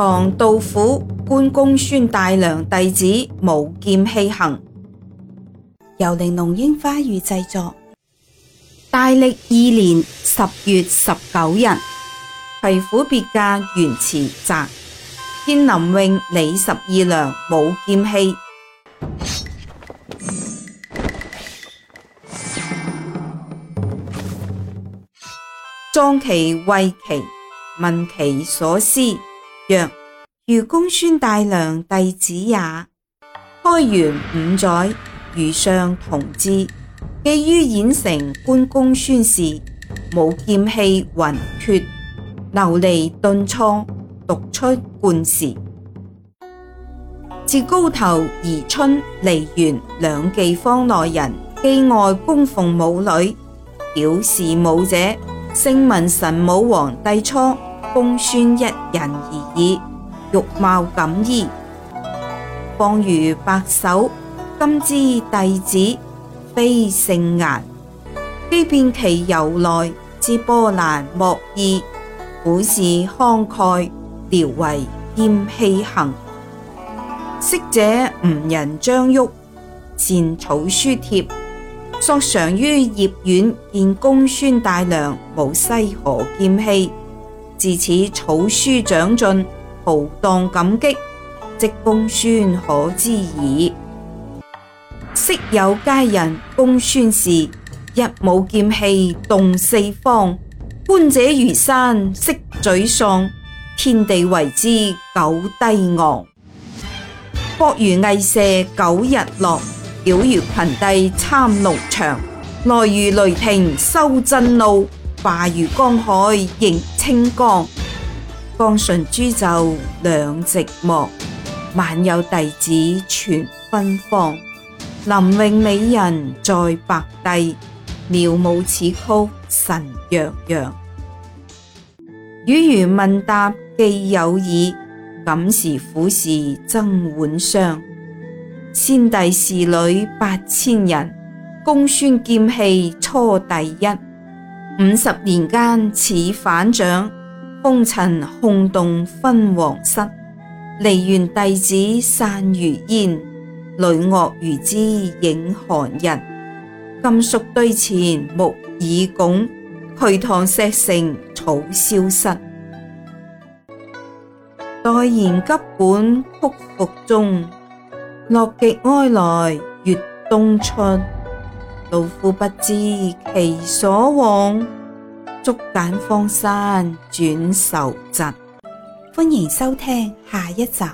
[0.00, 4.56] 唐杜甫，关公孙大娘弟子，无剑器行，
[5.96, 7.74] 由玲珑樱花语制作。
[8.92, 11.64] 大历二年十月十九日，
[12.62, 14.64] 裴府别驾元辞泽，
[15.44, 18.36] 天林咏李十二娘舞剑器，
[25.92, 27.20] 壮其为奇，
[27.80, 29.00] 问其所思。
[29.68, 29.86] 曰：
[30.46, 34.88] 如公孙大娘弟子也，开元五载，
[35.34, 36.66] 如上同志，
[37.22, 39.60] 寄于演城观公孙氏，
[40.16, 41.84] 舞剑气云缺，
[42.52, 43.86] 流利顿挫，
[44.26, 45.54] 独出冠时。
[47.44, 53.36] 自高头宜春、梨园两伎坊内人，寄外供奉母女，
[53.94, 54.96] 表示舞者，
[55.52, 57.36] 姓文神武皇帝初。
[57.94, 59.80] 公孙一人而已，
[60.32, 61.48] 欲貌锦衣，
[62.76, 64.10] 况如白首。
[64.58, 65.98] 今之弟子，
[66.54, 67.62] 非圣颜。
[68.50, 71.80] 非辨其由来之波澜莫意，
[72.42, 73.90] 古是慷慨，
[74.30, 74.80] 聊为
[75.14, 76.12] 剑气行。
[77.40, 77.80] 识者
[78.24, 79.20] 吴人张旭，
[79.96, 81.26] 善草书帖。
[82.00, 86.90] 索常于叶县见公孙大娘无西河剑器。
[87.58, 89.44] 自此草书长进，
[89.84, 90.96] 豪荡感激，
[91.58, 93.72] 即公孙可知矣。
[95.12, 97.30] 昔有佳人公孙氏，
[97.94, 100.38] 一舞剑气动四方。
[100.86, 103.28] 观者如山色沮丧，
[103.76, 106.24] 天地为之久低昂。
[107.58, 109.58] 博如羿射九日落，
[110.06, 110.40] 矫如群
[110.80, 112.20] 帝参怒场。
[112.66, 112.84] 来如
[113.16, 114.88] 雷霆收震怒。
[115.22, 117.66] 化如江海映清江。
[118.58, 121.06] 江神珠袖两寂寞，
[121.76, 122.52] 万有弟
[123.00, 124.36] 子全芬芳。
[125.06, 126.54] 林韵美人在
[126.86, 127.54] 白帝，
[128.08, 128.96] 妙舞此曲
[129.48, 130.74] 神洋洋。
[132.46, 134.74] 语如问答既有矣，
[135.24, 137.80] 感时苦事增碗伤。
[138.72, 141.12] 先帝侍女八千人，
[141.64, 143.98] 公孙剑气初第一。
[144.80, 147.10] 五十年间似反掌，
[147.64, 150.00] 风尘轰动昏黄室。
[150.78, 153.20] 离原弟子散如烟，
[153.78, 156.20] 累恶如之影寒日。
[157.02, 159.48] 金粟堆前木已拱，
[159.98, 162.28] 巨塘石城草消失。
[164.84, 167.44] 待言急本曲佛中，
[168.28, 169.98] 乐极哀来月
[170.30, 171.04] 东春。
[171.90, 172.74] 老夫不知
[173.34, 174.66] 其所往，
[175.42, 178.22] 竹简荒山转愁疾。
[179.14, 180.84] 欢迎收听下一集。